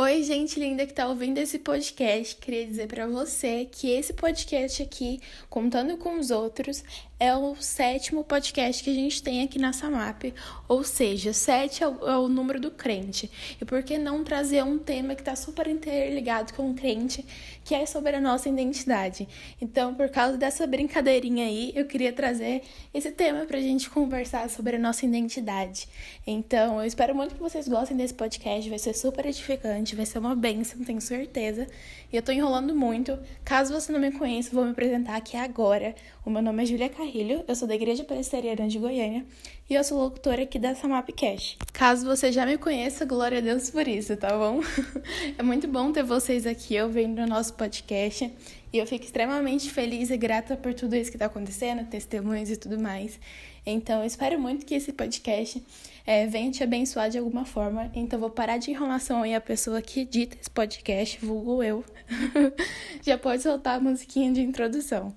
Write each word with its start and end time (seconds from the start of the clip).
Oi, 0.00 0.22
gente 0.22 0.60
linda 0.60 0.86
que 0.86 0.94
tá 0.94 1.08
ouvindo 1.08 1.38
esse 1.38 1.58
podcast. 1.58 2.36
Queria 2.36 2.64
dizer 2.64 2.86
para 2.86 3.08
você 3.08 3.64
que 3.64 3.90
esse 3.90 4.12
podcast 4.12 4.80
aqui, 4.80 5.20
contando 5.50 5.96
com 5.96 6.20
os 6.20 6.30
outros, 6.30 6.84
é 7.20 7.34
o 7.34 7.56
sétimo 7.56 8.22
podcast 8.22 8.82
que 8.82 8.90
a 8.90 8.94
gente 8.94 9.20
tem 9.20 9.42
aqui 9.42 9.58
na 9.58 9.72
Samap, 9.72 10.32
ou 10.68 10.84
seja, 10.84 11.32
sete 11.32 11.82
é 11.82 11.88
o, 11.88 12.08
é 12.08 12.16
o 12.16 12.28
número 12.28 12.60
do 12.60 12.70
crente. 12.70 13.28
E 13.60 13.64
por 13.64 13.82
que 13.82 13.98
não 13.98 14.22
trazer 14.22 14.62
um 14.62 14.78
tema 14.78 15.16
que 15.16 15.22
está 15.22 15.34
super 15.34 15.66
interligado 15.66 16.54
com 16.54 16.70
o 16.70 16.74
crente, 16.74 17.24
que 17.64 17.74
é 17.74 17.84
sobre 17.86 18.14
a 18.14 18.20
nossa 18.20 18.48
identidade? 18.48 19.28
Então, 19.60 19.96
por 19.96 20.08
causa 20.10 20.38
dessa 20.38 20.64
brincadeirinha 20.64 21.44
aí, 21.44 21.72
eu 21.74 21.86
queria 21.86 22.12
trazer 22.12 22.62
esse 22.94 23.10
tema 23.10 23.44
pra 23.46 23.60
gente 23.60 23.90
conversar 23.90 24.48
sobre 24.48 24.76
a 24.76 24.78
nossa 24.78 25.04
identidade. 25.04 25.88
Então, 26.24 26.80
eu 26.80 26.86
espero 26.86 27.16
muito 27.16 27.34
que 27.34 27.40
vocês 27.40 27.66
gostem 27.66 27.96
desse 27.96 28.14
podcast, 28.14 28.70
vai 28.70 28.78
ser 28.78 28.94
super 28.94 29.26
edificante, 29.26 29.87
vai 29.94 30.06
ser 30.06 30.18
uma 30.18 30.34
bênção, 30.34 30.82
tenho 30.84 31.00
certeza. 31.00 31.66
E 32.12 32.16
eu 32.16 32.22
tô 32.22 32.32
enrolando 32.32 32.74
muito. 32.74 33.18
Caso 33.44 33.72
você 33.72 33.92
não 33.92 34.00
me 34.00 34.10
conheça, 34.12 34.50
vou 34.52 34.64
me 34.64 34.70
apresentar 34.70 35.16
aqui 35.16 35.36
agora. 35.36 35.94
O 36.24 36.30
meu 36.30 36.42
nome 36.42 36.62
é 36.62 36.66
Julia 36.66 36.88
Carrilho, 36.88 37.44
eu 37.46 37.54
sou 37.54 37.66
da 37.66 37.74
Igreja 37.74 38.04
Presbiteriana 38.04 38.68
de 38.68 38.78
Goiânia 38.78 39.24
e 39.68 39.74
eu 39.74 39.84
sou 39.84 39.98
locutora 39.98 40.42
aqui 40.42 40.58
da 40.58 40.74
Samap 40.74 41.08
Cash. 41.12 41.56
Caso 41.72 42.06
você 42.06 42.32
já 42.32 42.46
me 42.46 42.56
conheça, 42.56 43.04
glória 43.04 43.38
a 43.38 43.40
Deus 43.40 43.70
por 43.70 43.86
isso, 43.86 44.16
tá 44.16 44.36
bom? 44.36 44.60
é 45.36 45.42
muito 45.42 45.68
bom 45.68 45.92
ter 45.92 46.02
vocês 46.02 46.46
aqui 46.46 46.80
ouvindo 46.80 47.20
o 47.20 47.26
nosso 47.26 47.54
podcast 47.54 48.32
e 48.72 48.78
eu 48.78 48.86
fico 48.86 49.04
extremamente 49.04 49.70
feliz 49.70 50.10
e 50.10 50.16
grata 50.16 50.56
por 50.56 50.74
tudo 50.74 50.94
isso 50.94 51.10
que 51.10 51.16
está 51.16 51.26
acontecendo, 51.26 51.88
testemunhos 51.88 52.50
e 52.50 52.56
tudo 52.56 52.78
mais. 52.78 53.18
Então, 53.70 54.00
eu 54.00 54.06
espero 54.06 54.40
muito 54.40 54.64
que 54.64 54.74
esse 54.74 54.92
podcast 54.92 55.62
é, 56.06 56.26
venha 56.26 56.50
te 56.50 56.64
abençoar 56.64 57.10
de 57.10 57.18
alguma 57.18 57.44
forma. 57.44 57.90
Então, 57.94 58.18
vou 58.18 58.30
parar 58.30 58.56
de 58.56 58.70
enrolação 58.70 59.22
aí 59.22 59.34
a 59.34 59.40
pessoa 59.42 59.82
que 59.82 60.00
edita 60.00 60.38
esse 60.40 60.48
podcast, 60.48 61.18
vulgo 61.24 61.62
eu. 61.62 61.84
já 63.04 63.18
pode 63.18 63.42
soltar 63.42 63.76
a 63.76 63.80
musiquinha 63.80 64.32
de 64.32 64.40
introdução. 64.40 65.14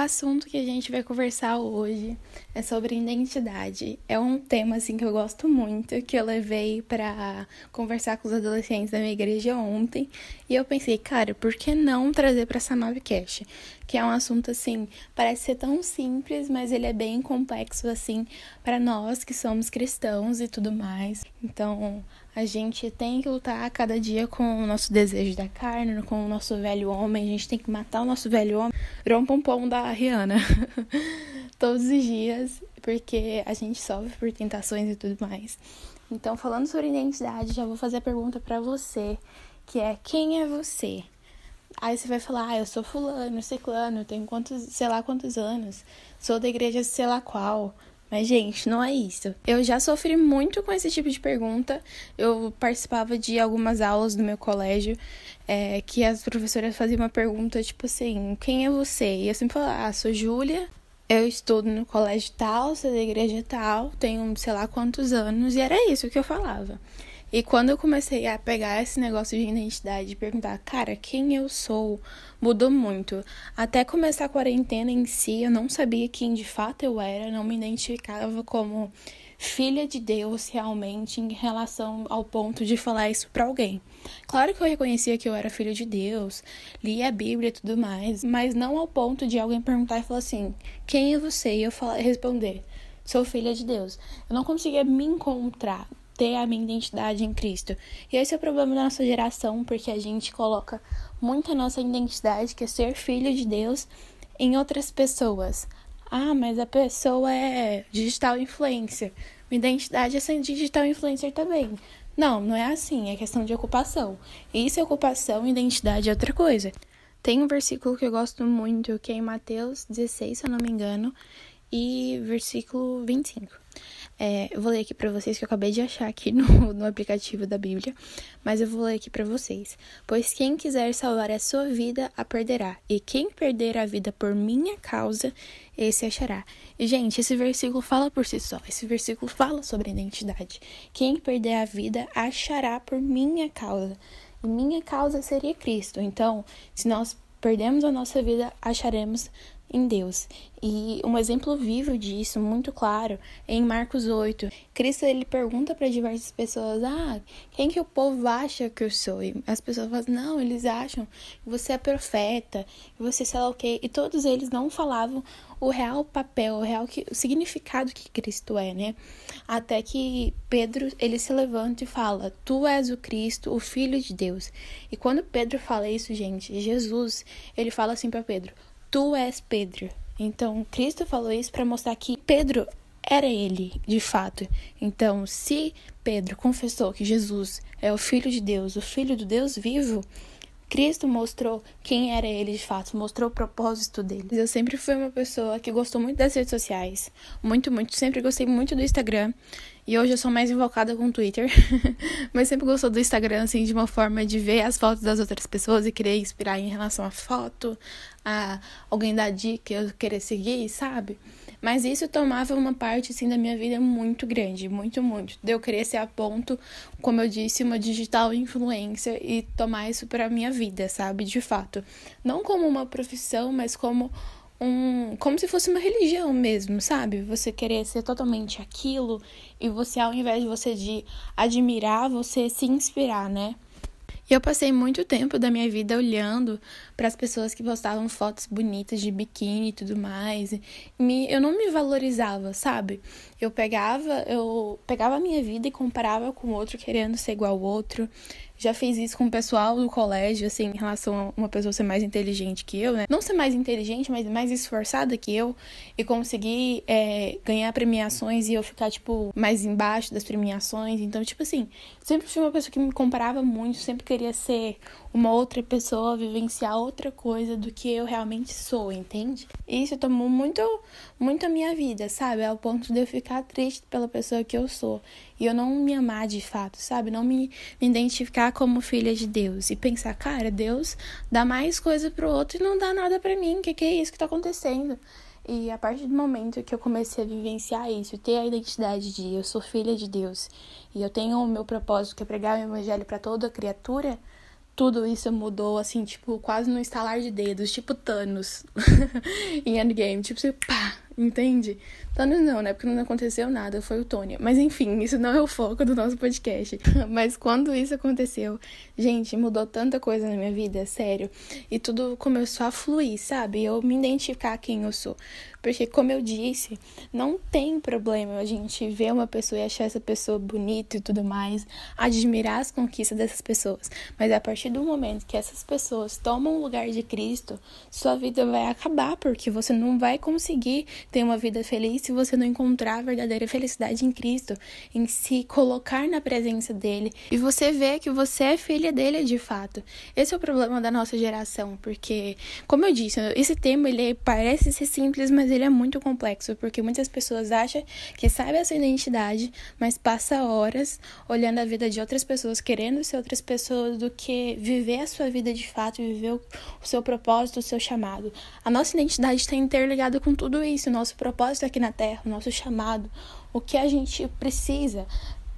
Assunto 0.00 0.46
que 0.46 0.56
a 0.56 0.64
gente 0.64 0.90
vai 0.90 1.02
conversar 1.02 1.58
hoje 1.58 2.16
é 2.54 2.62
sobre 2.62 2.96
identidade. 2.96 3.98
É 4.08 4.18
um 4.18 4.38
tema 4.38 4.76
assim 4.76 4.96
que 4.96 5.04
eu 5.04 5.12
gosto 5.12 5.48
muito, 5.48 6.00
que 6.02 6.16
eu 6.16 6.24
levei 6.24 6.82
para 6.82 7.46
conversar 7.70 8.16
com 8.16 8.28
os 8.28 8.34
adolescentes 8.34 8.90
da 8.90 8.98
minha 8.98 9.12
igreja 9.12 9.56
ontem, 9.56 10.08
e 10.50 10.56
eu 10.56 10.64
pensei, 10.64 10.98
cara, 10.98 11.32
por 11.32 11.54
que 11.54 11.76
não 11.76 12.10
trazer 12.10 12.44
para 12.44 12.56
essa 12.56 12.74
Cash? 13.04 13.44
Que 13.86 13.96
é 13.96 14.04
um 14.04 14.10
assunto 14.10 14.50
assim, 14.50 14.88
parece 15.14 15.44
ser 15.44 15.54
tão 15.54 15.80
simples, 15.80 16.50
mas 16.50 16.72
ele 16.72 16.86
é 16.86 16.92
bem 16.92 17.22
complexo 17.22 17.86
assim 17.86 18.26
para 18.64 18.80
nós 18.80 19.22
que 19.22 19.32
somos 19.32 19.70
cristãos 19.70 20.40
e 20.40 20.48
tudo 20.48 20.72
mais. 20.72 21.22
Então, 21.40 22.04
a 22.34 22.44
gente 22.44 22.90
tem 22.90 23.22
que 23.22 23.28
lutar 23.28 23.70
cada 23.70 24.00
dia 24.00 24.26
com 24.26 24.64
o 24.64 24.66
nosso 24.66 24.92
desejo 24.92 25.36
da 25.36 25.46
carne, 25.46 26.02
com 26.02 26.26
o 26.26 26.28
nosso 26.28 26.56
velho 26.56 26.90
homem. 26.90 27.28
A 27.28 27.30
gente 27.30 27.48
tem 27.48 27.58
que 27.58 27.70
matar 27.70 28.02
o 28.02 28.04
nosso 28.04 28.28
velho 28.28 28.58
homem. 28.58 28.72
Virou 29.04 29.20
um 29.20 29.26
pompom 29.26 29.68
da 29.68 29.88
Rihanna. 29.92 30.34
Todos 31.60 31.84
os 31.84 32.02
dias, 32.02 32.60
porque 32.82 33.44
a 33.46 33.54
gente 33.54 33.80
sofre 33.80 34.10
por 34.18 34.32
tentações 34.32 34.90
e 34.90 34.96
tudo 34.96 35.16
mais. 35.20 35.56
Então, 36.10 36.36
falando 36.36 36.66
sobre 36.66 36.88
identidade, 36.88 37.52
já 37.52 37.64
vou 37.64 37.76
fazer 37.76 37.98
a 37.98 38.00
pergunta 38.00 38.40
para 38.40 38.60
você, 38.60 39.16
que 39.70 39.78
é 39.78 39.96
quem 40.02 40.42
é 40.42 40.46
você? 40.48 41.04
Aí 41.80 41.96
você 41.96 42.08
vai 42.08 42.18
falar, 42.18 42.48
ah, 42.48 42.58
eu 42.58 42.66
sou 42.66 42.82
fulano, 42.82 43.40
ciclano, 43.40 44.04
tenho 44.04 44.26
quantos, 44.26 44.62
sei 44.64 44.88
lá 44.88 45.00
quantos 45.00 45.38
anos, 45.38 45.84
sou 46.18 46.40
da 46.40 46.48
igreja 46.48 46.82
sei 46.82 47.06
lá 47.06 47.20
qual, 47.20 47.72
mas, 48.10 48.26
gente, 48.26 48.68
não 48.68 48.82
é 48.82 48.92
isso. 48.92 49.32
Eu 49.46 49.62
já 49.62 49.78
sofri 49.78 50.16
muito 50.16 50.60
com 50.64 50.72
esse 50.72 50.90
tipo 50.90 51.08
de 51.08 51.20
pergunta. 51.20 51.80
Eu 52.18 52.52
participava 52.58 53.16
de 53.16 53.38
algumas 53.38 53.80
aulas 53.80 54.16
do 54.16 54.24
meu 54.24 54.36
colégio 54.36 54.98
é, 55.46 55.80
que 55.82 56.02
as 56.02 56.20
professoras 56.24 56.76
faziam 56.76 56.98
uma 56.98 57.08
pergunta 57.08 57.62
tipo 57.62 57.86
assim: 57.86 58.36
quem 58.40 58.66
é 58.66 58.70
você? 58.70 59.14
E 59.14 59.28
eu 59.28 59.34
sempre 59.34 59.54
falava, 59.54 59.86
ah, 59.86 59.92
sou 59.92 60.12
Júlia. 60.12 60.68
Eu 61.08 61.26
estudo 61.26 61.68
no 61.68 61.86
colégio 61.86 62.32
tal, 62.36 62.74
sou 62.74 62.90
da 62.90 62.98
igreja 62.98 63.44
tal, 63.48 63.92
tenho 64.00 64.36
sei 64.36 64.52
lá 64.52 64.66
quantos 64.66 65.12
anos, 65.12 65.54
e 65.54 65.60
era 65.60 65.90
isso 65.90 66.10
que 66.10 66.18
eu 66.18 66.24
falava. 66.24 66.80
E 67.32 67.44
quando 67.44 67.70
eu 67.70 67.78
comecei 67.78 68.26
a 68.26 68.36
pegar 68.36 68.82
esse 68.82 68.98
negócio 68.98 69.38
de 69.38 69.44
identidade 69.44 70.10
e 70.10 70.16
perguntar, 70.16 70.58
cara, 70.58 70.96
quem 70.96 71.36
eu 71.36 71.48
sou, 71.48 72.00
mudou 72.40 72.68
muito. 72.68 73.24
Até 73.56 73.84
começar 73.84 74.24
a 74.24 74.28
quarentena 74.28 74.90
em 74.90 75.06
si, 75.06 75.44
eu 75.44 75.50
não 75.50 75.68
sabia 75.68 76.08
quem 76.08 76.34
de 76.34 76.44
fato 76.44 76.82
eu 76.82 77.00
era, 77.00 77.30
não 77.30 77.44
me 77.44 77.54
identificava 77.54 78.42
como 78.42 78.92
filha 79.38 79.86
de 79.86 80.00
Deus 80.00 80.48
realmente 80.48 81.20
em 81.20 81.32
relação 81.32 82.04
ao 82.10 82.24
ponto 82.24 82.64
de 82.64 82.76
falar 82.76 83.08
isso 83.10 83.30
para 83.32 83.44
alguém. 83.44 83.80
Claro 84.26 84.52
que 84.52 84.60
eu 84.60 84.66
reconhecia 84.66 85.16
que 85.16 85.28
eu 85.28 85.34
era 85.34 85.48
filho 85.48 85.72
de 85.72 85.86
Deus, 85.86 86.42
lia 86.82 87.06
a 87.06 87.12
Bíblia 87.12 87.50
e 87.50 87.52
tudo 87.52 87.76
mais, 87.76 88.24
mas 88.24 88.56
não 88.56 88.76
ao 88.76 88.88
ponto 88.88 89.24
de 89.24 89.38
alguém 89.38 89.62
perguntar 89.62 90.00
e 90.00 90.02
falar 90.02 90.18
assim: 90.18 90.52
"Quem 90.84 91.14
é 91.14 91.18
você?" 91.18 91.54
e 91.54 91.62
eu 91.62 91.70
falar, 91.70 91.98
responder: 91.98 92.64
"Sou 93.04 93.24
filha 93.24 93.54
de 93.54 93.64
Deus". 93.64 94.00
Eu 94.28 94.34
não 94.34 94.42
conseguia 94.42 94.82
me 94.82 95.04
encontrar 95.04 95.88
ter 96.20 96.36
a 96.36 96.46
minha 96.46 96.62
identidade 96.62 97.24
em 97.24 97.32
Cristo. 97.32 97.74
E 98.12 98.16
esse 98.18 98.34
é 98.34 98.36
o 98.36 98.40
problema 98.40 98.74
da 98.74 98.84
nossa 98.84 99.02
geração, 99.02 99.64
porque 99.64 99.90
a 99.90 99.98
gente 99.98 100.34
coloca 100.34 100.78
muito 101.18 101.50
a 101.50 101.54
nossa 101.54 101.80
identidade, 101.80 102.54
que 102.54 102.62
é 102.62 102.66
ser 102.66 102.94
filho 102.94 103.34
de 103.34 103.46
Deus, 103.46 103.88
em 104.38 104.58
outras 104.58 104.90
pessoas. 104.90 105.66
Ah, 106.10 106.34
mas 106.34 106.58
a 106.58 106.66
pessoa 106.66 107.32
é 107.32 107.86
digital 107.90 108.36
influencer. 108.36 109.12
Minha 109.50 109.60
identidade 109.60 110.14
é 110.14 110.20
ser 110.20 110.38
digital 110.42 110.84
influencer 110.84 111.32
também. 111.32 111.74
Não, 112.14 112.38
não 112.38 112.54
é 112.54 112.66
assim, 112.66 113.08
é 113.08 113.16
questão 113.16 113.42
de 113.42 113.54
ocupação. 113.54 114.18
Isso 114.52 114.78
é 114.78 114.82
ocupação, 114.82 115.46
identidade 115.46 116.10
é 116.10 116.12
outra 116.12 116.34
coisa. 116.34 116.70
Tem 117.22 117.42
um 117.42 117.46
versículo 117.46 117.96
que 117.96 118.04
eu 118.04 118.10
gosto 118.10 118.44
muito, 118.44 118.98
que 118.98 119.10
é 119.10 119.14
em 119.14 119.22
Mateus 119.22 119.86
16, 119.88 120.38
se 120.38 120.46
eu 120.46 120.50
não 120.50 120.58
me 120.58 120.70
engano, 120.70 121.14
e 121.72 122.20
versículo 122.26 123.06
25. 123.06 123.59
É, 124.22 124.50
eu 124.54 124.60
vou 124.60 124.70
ler 124.70 124.80
aqui 124.80 124.92
para 124.92 125.10
vocês 125.10 125.38
que 125.38 125.44
eu 125.44 125.46
acabei 125.46 125.70
de 125.70 125.80
achar 125.80 126.06
aqui 126.06 126.30
no, 126.30 126.44
no 126.74 126.84
aplicativo 126.84 127.46
da 127.46 127.56
Bíblia, 127.56 127.94
mas 128.44 128.60
eu 128.60 128.66
vou 128.66 128.82
ler 128.82 128.96
aqui 128.96 129.08
para 129.08 129.24
vocês. 129.24 129.78
Pois 130.06 130.34
quem 130.34 130.58
quiser 130.58 130.92
salvar 130.92 131.30
a 131.30 131.38
sua 131.38 131.66
vida, 131.68 132.12
a 132.14 132.22
perderá, 132.22 132.76
e 132.86 133.00
quem 133.00 133.30
perder 133.30 133.78
a 133.78 133.86
vida 133.86 134.12
por 134.12 134.34
minha 134.34 134.76
causa, 134.76 135.32
esse 135.76 136.04
achará. 136.04 136.44
E, 136.78 136.86
gente, 136.86 137.20
esse 137.22 137.34
versículo 137.34 137.80
fala 137.80 138.10
por 138.10 138.26
si 138.26 138.38
só. 138.38 138.60
Esse 138.68 138.84
versículo 138.84 139.30
fala 139.30 139.62
sobre 139.62 139.90
identidade. 139.90 140.60
Quem 140.92 141.16
perder 141.16 141.54
a 141.54 141.64
vida, 141.64 142.06
achará 142.14 142.78
por 142.78 143.00
minha 143.00 143.48
causa. 143.48 143.96
E 144.44 144.46
minha 144.46 144.82
causa 144.82 145.22
seria 145.22 145.54
Cristo. 145.54 145.98
Então, 145.98 146.44
se 146.74 146.86
nós 146.86 147.16
perdemos 147.40 147.84
a 147.84 147.90
nossa 147.90 148.22
vida, 148.22 148.52
acharemos 148.60 149.30
em 149.72 149.86
Deus. 149.86 150.28
E 150.62 151.00
um 151.04 151.16
exemplo 151.16 151.56
vivo 151.56 151.96
disso, 151.96 152.38
muito 152.38 152.70
claro, 152.72 153.18
é 153.48 153.54
em 153.54 153.62
Marcos 153.62 154.06
8. 154.06 154.50
Cristo 154.74 155.04
ele 155.06 155.24
pergunta 155.24 155.74
para 155.74 155.88
diversas 155.88 156.30
pessoas: 156.32 156.82
"Ah, 156.84 157.20
quem 157.52 157.68
que 157.68 157.80
o 157.80 157.84
povo 157.84 158.26
acha 158.26 158.68
que 158.68 158.84
eu 158.84 158.90
sou?" 158.90 159.22
E 159.22 159.34
as 159.46 159.60
pessoas 159.60 159.88
falam: 159.88 160.04
"Não, 160.08 160.40
eles 160.40 160.64
acham 160.66 161.06
que 161.06 161.48
você 161.48 161.72
é 161.72 161.78
profeta, 161.78 162.66
que 162.96 163.02
você 163.02 163.24
sei 163.24 163.40
lá 163.40 163.48
o 163.48 163.54
quê". 163.54 163.78
E 163.82 163.88
todos 163.88 164.24
eles 164.24 164.50
não 164.50 164.68
falavam 164.68 165.24
o 165.60 165.70
real 165.70 166.04
papel, 166.04 166.56
o 166.56 166.62
real 166.62 166.86
que, 166.86 167.06
o 167.10 167.14
significado 167.14 167.92
que 167.92 168.10
Cristo 168.10 168.58
é, 168.58 168.74
né? 168.74 168.94
Até 169.46 169.82
que 169.82 170.34
Pedro, 170.48 170.90
ele 170.98 171.18
se 171.18 171.32
levanta 171.32 171.84
e 171.84 171.86
fala: 171.86 172.34
"Tu 172.44 172.66
és 172.66 172.90
o 172.90 172.96
Cristo, 172.96 173.54
o 173.54 173.60
filho 173.60 174.00
de 174.00 174.12
Deus". 174.12 174.52
E 174.92 174.96
quando 174.96 175.22
Pedro 175.22 175.58
fala 175.58 175.88
isso, 175.88 176.14
gente, 176.14 176.60
Jesus, 176.60 177.24
ele 177.56 177.70
fala 177.70 177.92
assim 177.94 178.10
para 178.10 178.22
Pedro: 178.22 178.52
Tu 178.90 179.14
és 179.14 179.40
Pedro. 179.40 179.88
Então, 180.18 180.66
Cristo 180.70 181.06
falou 181.06 181.30
isso 181.30 181.52
para 181.52 181.64
mostrar 181.64 181.94
que 181.94 182.16
Pedro 182.16 182.66
era 183.02 183.26
ele, 183.26 183.80
de 183.86 184.00
fato. 184.00 184.46
Então, 184.80 185.26
se 185.26 185.72
Pedro 186.02 186.36
confessou 186.36 186.92
que 186.92 187.04
Jesus 187.04 187.62
é 187.80 187.92
o 187.92 187.98
Filho 187.98 188.30
de 188.30 188.40
Deus, 188.40 188.76
o 188.76 188.82
Filho 188.82 189.16
do 189.16 189.24
Deus 189.24 189.56
vivo, 189.56 190.04
Cristo 190.70 191.08
mostrou 191.08 191.64
quem 191.82 192.16
era 192.16 192.28
ele 192.28 192.52
de 192.52 192.64
fato, 192.64 192.96
mostrou 192.96 193.28
o 193.28 193.32
propósito 193.32 194.04
dele. 194.04 194.28
Eu 194.30 194.46
sempre 194.46 194.76
fui 194.76 194.94
uma 194.94 195.10
pessoa 195.10 195.58
que 195.58 195.72
gostou 195.72 196.00
muito 196.00 196.16
das 196.16 196.32
redes 196.32 196.48
sociais, 196.48 197.10
muito, 197.42 197.72
muito, 197.72 197.96
sempre 197.96 198.22
gostei 198.22 198.46
muito 198.46 198.76
do 198.76 198.80
Instagram. 198.80 199.34
E 199.84 199.98
hoje 199.98 200.12
eu 200.12 200.16
sou 200.16 200.30
mais 200.30 200.48
invocada 200.48 200.94
com 200.94 201.06
o 201.06 201.12
Twitter. 201.12 201.50
Mas 202.32 202.46
sempre 202.46 202.64
gostou 202.64 202.88
do 202.88 203.00
Instagram, 203.00 203.42
assim, 203.42 203.64
de 203.64 203.72
uma 203.72 203.88
forma 203.88 204.24
de 204.24 204.38
ver 204.38 204.60
as 204.60 204.78
fotos 204.78 205.02
das 205.02 205.18
outras 205.18 205.44
pessoas 205.44 205.84
e 205.84 205.90
querer 205.90 206.16
inspirar 206.18 206.60
em 206.60 206.68
relação 206.68 207.04
à 207.04 207.10
foto, 207.10 207.76
a 208.24 208.60
alguém 208.88 209.12
dar 209.12 209.30
dica, 209.30 209.74
eu 209.74 209.90
querer 209.98 210.20
seguir, 210.20 210.68
sabe? 210.68 211.18
Mas 211.60 211.84
isso 211.84 212.08
tomava 212.08 212.54
uma 212.54 212.72
parte, 212.72 213.12
assim, 213.12 213.28
da 213.28 213.36
minha 213.36 213.56
vida 213.56 213.78
muito 213.78 214.26
grande, 214.26 214.68
muito, 214.68 215.02
muito. 215.02 215.38
De 215.42 215.52
eu 215.52 215.60
ser 215.84 215.98
a 215.98 216.06
ponto, 216.06 216.58
como 217.02 217.20
eu 217.20 217.28
disse, 217.28 217.62
uma 217.62 217.78
digital 217.78 218.32
influencer 218.32 219.20
e 219.22 219.42
tomar 219.56 219.90
isso 219.90 220.06
pra 220.06 220.30
minha 220.30 220.50
vida, 220.50 220.88
sabe? 220.88 221.24
De 221.24 221.40
fato. 221.40 221.84
Não 222.24 222.42
como 222.42 222.66
uma 222.66 222.86
profissão, 222.86 223.52
mas 223.52 223.76
como 223.76 224.10
um. 224.60 225.16
como 225.18 225.38
se 225.38 225.48
fosse 225.48 225.70
uma 225.70 225.80
religião 225.80 226.32
mesmo, 226.32 226.80
sabe? 226.80 227.22
Você 227.22 227.50
querer 227.52 227.84
ser 227.84 228.02
totalmente 228.02 228.60
aquilo 228.60 229.20
e 229.60 229.68
você, 229.68 230.00
ao 230.00 230.12
invés 230.14 230.42
de 230.42 230.48
você 230.48 230.74
de 230.74 231.04
admirar, 231.36 232.08
você 232.10 232.48
se 232.48 232.66
inspirar, 232.66 233.28
né? 233.28 233.54
E 234.30 234.34
eu 234.34 234.40
passei 234.40 234.70
muito 234.70 235.04
tempo 235.04 235.40
da 235.40 235.50
minha 235.50 235.68
vida 235.68 235.96
olhando 235.96 236.60
para 236.96 237.08
as 237.08 237.16
pessoas 237.16 237.52
que 237.52 237.64
postavam 237.64 238.08
fotos 238.08 238.46
bonitas 238.46 239.00
de 239.00 239.10
biquíni 239.10 239.70
e 239.70 239.72
tudo 239.72 239.96
mais. 239.96 240.52
E 240.52 240.62
me, 240.96 241.28
eu 241.28 241.40
não 241.40 241.58
me 241.58 241.68
valorizava, 241.72 242.52
sabe? 242.52 243.00
Eu 243.40 243.50
pegava, 243.50 244.22
eu 244.28 244.78
pegava 244.86 245.16
a 245.16 245.20
minha 245.20 245.42
vida 245.42 245.66
e 245.66 245.72
comparava 245.72 246.32
com 246.32 246.46
o 246.46 246.52
outro, 246.52 246.78
querendo 246.78 247.16
ser 247.16 247.32
igual 247.32 247.50
ao 247.50 247.60
outro 247.60 248.08
já 248.60 248.74
fiz 248.74 248.98
isso 248.98 249.16
com 249.16 249.24
o 249.24 249.30
pessoal 249.30 249.74
do 249.74 249.88
colégio, 249.88 250.46
assim, 250.46 250.66
em 250.66 250.76
relação 250.76 251.32
a 251.34 251.40
uma 251.40 251.48
pessoa 251.48 251.72
ser 251.72 251.82
mais 251.82 252.02
inteligente 252.02 252.62
que 252.62 252.78
eu, 252.78 252.92
né? 252.92 253.06
Não 253.08 253.22
ser 253.22 253.32
mais 253.32 253.54
inteligente, 253.54 254.12
mas 254.12 254.26
mais 254.26 254.50
esforçada 254.50 255.16
que 255.16 255.34
eu 255.34 255.56
e 255.96 256.04
conseguir 256.04 256.84
é, 256.86 257.38
ganhar 257.42 257.72
premiações 257.72 258.48
e 258.48 258.54
eu 258.54 258.62
ficar, 258.62 258.90
tipo, 258.90 259.32
mais 259.34 259.64
embaixo 259.64 260.12
das 260.12 260.22
premiações. 260.24 261.00
Então, 261.00 261.24
tipo 261.24 261.42
assim, 261.42 261.68
sempre 262.02 262.28
fui 262.28 262.42
uma 262.42 262.52
pessoa 262.52 262.70
que 262.70 262.78
me 262.78 262.92
comparava 262.92 263.42
muito, 263.42 263.78
sempre 263.78 264.04
queria 264.04 264.34
ser 264.34 264.76
uma 265.12 265.32
outra 265.32 265.62
pessoa, 265.62 266.16
vivenciar 266.16 266.76
outra 266.76 267.10
coisa 267.10 267.56
do 267.56 267.72
que 267.72 267.90
eu 267.90 268.04
realmente 268.04 268.52
sou, 268.52 268.92
entende? 268.92 269.48
E 269.66 269.82
isso 269.82 269.96
tomou 269.96 270.28
muito, 270.28 270.62
muito 271.18 271.46
a 271.46 271.48
minha 271.48 271.74
vida, 271.74 272.08
sabe? 272.10 272.44
Ao 272.44 272.58
ponto 272.58 272.92
de 272.92 273.00
eu 273.00 273.06
ficar 273.06 273.42
triste 273.42 273.82
pela 273.88 274.06
pessoa 274.06 274.44
que 274.44 274.56
eu 274.56 274.68
sou. 274.68 275.00
E 275.38 275.46
eu 275.46 275.54
não 275.54 275.70
me 275.76 275.94
amar 275.94 276.28
de 276.28 276.40
fato, 276.40 276.76
sabe? 276.76 277.10
Não 277.10 277.24
me, 277.24 277.50
me 277.80 277.88
identificar 277.88 278.49
como 278.52 278.80
filha 278.80 279.14
de 279.14 279.26
Deus. 279.26 279.70
E 279.70 279.76
pensar, 279.76 280.14
cara, 280.14 280.50
Deus 280.50 280.96
dá 281.30 281.44
mais 281.44 281.78
coisa 281.80 282.10
pro 282.10 282.30
outro 282.30 282.58
e 282.58 282.62
não 282.62 282.78
dá 282.78 282.92
nada 282.92 283.18
para 283.20 283.36
mim. 283.36 283.58
O 283.58 283.62
que, 283.62 283.74
que 283.74 283.84
é 283.84 283.94
isso 283.94 284.12
que 284.12 284.18
tá 284.18 284.24
acontecendo? 284.24 284.98
E 285.48 285.70
a 285.70 285.78
partir 285.78 286.06
do 286.06 286.14
momento 286.14 286.62
que 286.62 286.74
eu 286.74 286.78
comecei 286.78 287.24
a 287.24 287.26
vivenciar 287.26 287.90
isso, 287.90 288.18
ter 288.18 288.36
a 288.36 288.46
identidade 288.46 289.12
de 289.12 289.34
eu 289.34 289.42
sou 289.42 289.60
filha 289.60 289.96
de 289.96 290.08
Deus 290.08 290.48
e 290.94 291.02
eu 291.02 291.10
tenho 291.10 291.42
o 291.42 291.46
meu 291.46 291.64
propósito 291.64 292.14
que 292.16 292.22
é 292.22 292.26
pregar 292.26 292.58
o 292.58 292.62
evangelho 292.62 293.04
para 293.04 293.18
toda 293.18 293.50
criatura, 293.50 294.18
tudo 294.76 295.06
isso 295.06 295.30
mudou, 295.32 295.78
assim, 295.78 296.04
tipo, 296.04 296.38
quase 296.38 296.70
no 296.70 296.78
estalar 296.78 297.20
de 297.20 297.30
dedos, 297.30 297.72
tipo 297.72 297.94
Thanos 297.94 298.64
em 299.66 299.78
Endgame, 299.78 300.22
tipo, 300.22 300.38
assim, 300.38 300.52
pá, 300.52 300.94
entende? 301.16 301.78
Thanos 302.14 302.40
não, 302.40 302.60
né? 302.60 302.72
Porque 302.72 302.86
não 302.86 303.02
aconteceu 303.02 303.48
nada, 303.48 303.80
foi 303.80 304.00
o 304.00 304.04
Tony. 304.04 304.36
Mas 304.40 304.58
enfim, 304.58 305.00
isso 305.00 305.18
não 305.18 305.30
é 305.30 305.40
o 305.40 305.46
foco 305.46 305.84
do 305.84 305.94
nosso 305.94 306.16
podcast. 306.16 306.78
Mas 307.08 307.36
quando 307.36 307.74
isso 307.74 307.94
aconteceu, 307.94 308.58
gente, 308.96 309.36
mudou 309.36 309.66
tanta 309.66 310.00
coisa 310.00 310.28
na 310.28 310.36
minha 310.36 310.52
vida, 310.52 310.84
sério. 310.86 311.30
E 311.70 311.78
tudo 311.78 312.16
começou 312.16 312.66
a 312.66 312.70
fluir, 312.70 313.18
sabe? 313.18 313.62
Eu 313.62 313.80
me 313.82 313.96
identificar 313.96 314.56
quem 314.58 314.82
eu 314.82 314.92
sou. 314.92 315.16
Porque, 315.62 315.86
como 315.86 316.10
eu 316.10 316.22
disse, 316.22 316.78
não 317.12 317.38
tem 317.50 317.78
problema 317.78 318.38
a 318.38 318.44
gente 318.44 318.88
ver 318.88 319.12
uma 319.12 319.26
pessoa 319.26 319.60
e 319.60 319.64
achar 319.64 319.84
essa 319.84 320.00
pessoa 320.00 320.38
bonita 320.38 320.96
e 320.96 321.00
tudo 321.00 321.22
mais, 321.22 321.66
admirar 321.96 322.60
as 322.60 322.70
conquistas 322.70 323.18
dessas 323.18 323.42
pessoas. 323.42 323.90
Mas 324.18 324.32
a 324.32 324.40
partir 324.40 324.70
do 324.70 324.82
momento 324.82 325.26
que 325.26 325.36
essas 325.36 325.62
pessoas 325.62 326.16
tomam 326.16 326.56
o 326.56 326.62
lugar 326.62 326.88
de 326.88 327.02
Cristo, 327.02 327.60
sua 327.90 328.16
vida 328.16 328.46
vai 328.46 328.68
acabar, 328.68 329.16
porque 329.18 329.50
você 329.50 329.72
não 329.72 329.98
vai 329.98 330.18
conseguir 330.18 330.86
ter 331.10 331.22
uma 331.22 331.38
vida 331.38 331.62
feliz 331.62 332.02
se 332.02 332.12
você 332.12 332.36
não 332.36 332.46
encontrar 332.46 332.98
a 332.98 333.02
verdadeira 333.02 333.46
felicidade 333.46 334.04
em 334.04 334.12
Cristo, 334.12 334.54
em 334.94 335.06
se 335.06 335.44
colocar 335.44 336.08
na 336.08 336.20
presença 336.20 336.72
dele 336.72 337.12
e 337.30 337.36
você 337.36 337.72
ver 337.72 337.98
que 337.98 338.10
você 338.10 338.44
é 338.44 338.56
filha 338.56 338.92
dele 338.92 339.24
de 339.24 339.38
fato. 339.38 339.82
Esse 340.16 340.34
é 340.34 340.36
o 340.36 340.40
problema 340.40 340.80
da 340.80 340.90
nossa 340.90 341.16
geração, 341.16 341.78
porque, 341.80 342.36
como 342.66 342.84
eu 342.84 342.92
disse, 342.92 343.20
esse 343.36 343.54
tema 343.54 343.88
ele 343.88 344.14
parece 344.14 344.72
ser 344.72 344.86
simples, 344.86 345.30
mas 345.30 345.50
ele 345.50 345.64
é 345.64 345.68
muito 345.70 346.00
complexo, 346.00 346.56
porque 346.56 346.82
muitas 346.82 347.08
pessoas 347.08 347.52
acham 347.52 347.82
que 348.16 348.28
sabe 348.28 348.58
a 348.58 348.64
sua 348.64 348.76
identidade, 348.76 349.52
mas 349.78 349.96
passa 349.96 350.42
horas 350.42 351.00
olhando 351.28 351.58
a 351.58 351.64
vida 351.64 351.88
de 351.88 352.00
outras 352.00 352.24
pessoas, 352.24 352.60
querendo 352.60 353.02
ser 353.04 353.16
outras 353.16 353.40
pessoas, 353.40 353.98
do 353.98 354.10
que 354.10 354.56
viver 354.58 355.00
a 355.00 355.06
sua 355.06 355.30
vida 355.30 355.52
de 355.52 355.66
fato, 355.68 356.02
viver 356.02 356.32
o 356.32 356.40
seu 356.82 357.02
propósito, 357.02 357.60
o 357.60 357.62
seu 357.62 357.78
chamado. 357.78 358.32
A 358.64 358.70
nossa 358.70 358.96
identidade 358.96 359.40
está 359.40 359.56
interligada 359.56 360.20
com 360.20 360.34
tudo 360.34 360.62
isso, 360.62 360.89
o 360.90 360.92
nosso 360.92 361.14
propósito 361.14 361.64
aqui 361.64 361.78
na 361.78 361.92
Terra, 361.92 362.20
o 362.26 362.28
nosso 362.28 362.50
chamado, 362.50 363.10
o 363.52 363.60
que 363.60 363.76
a 363.76 363.88
gente 363.88 364.26
precisa. 364.38 365.06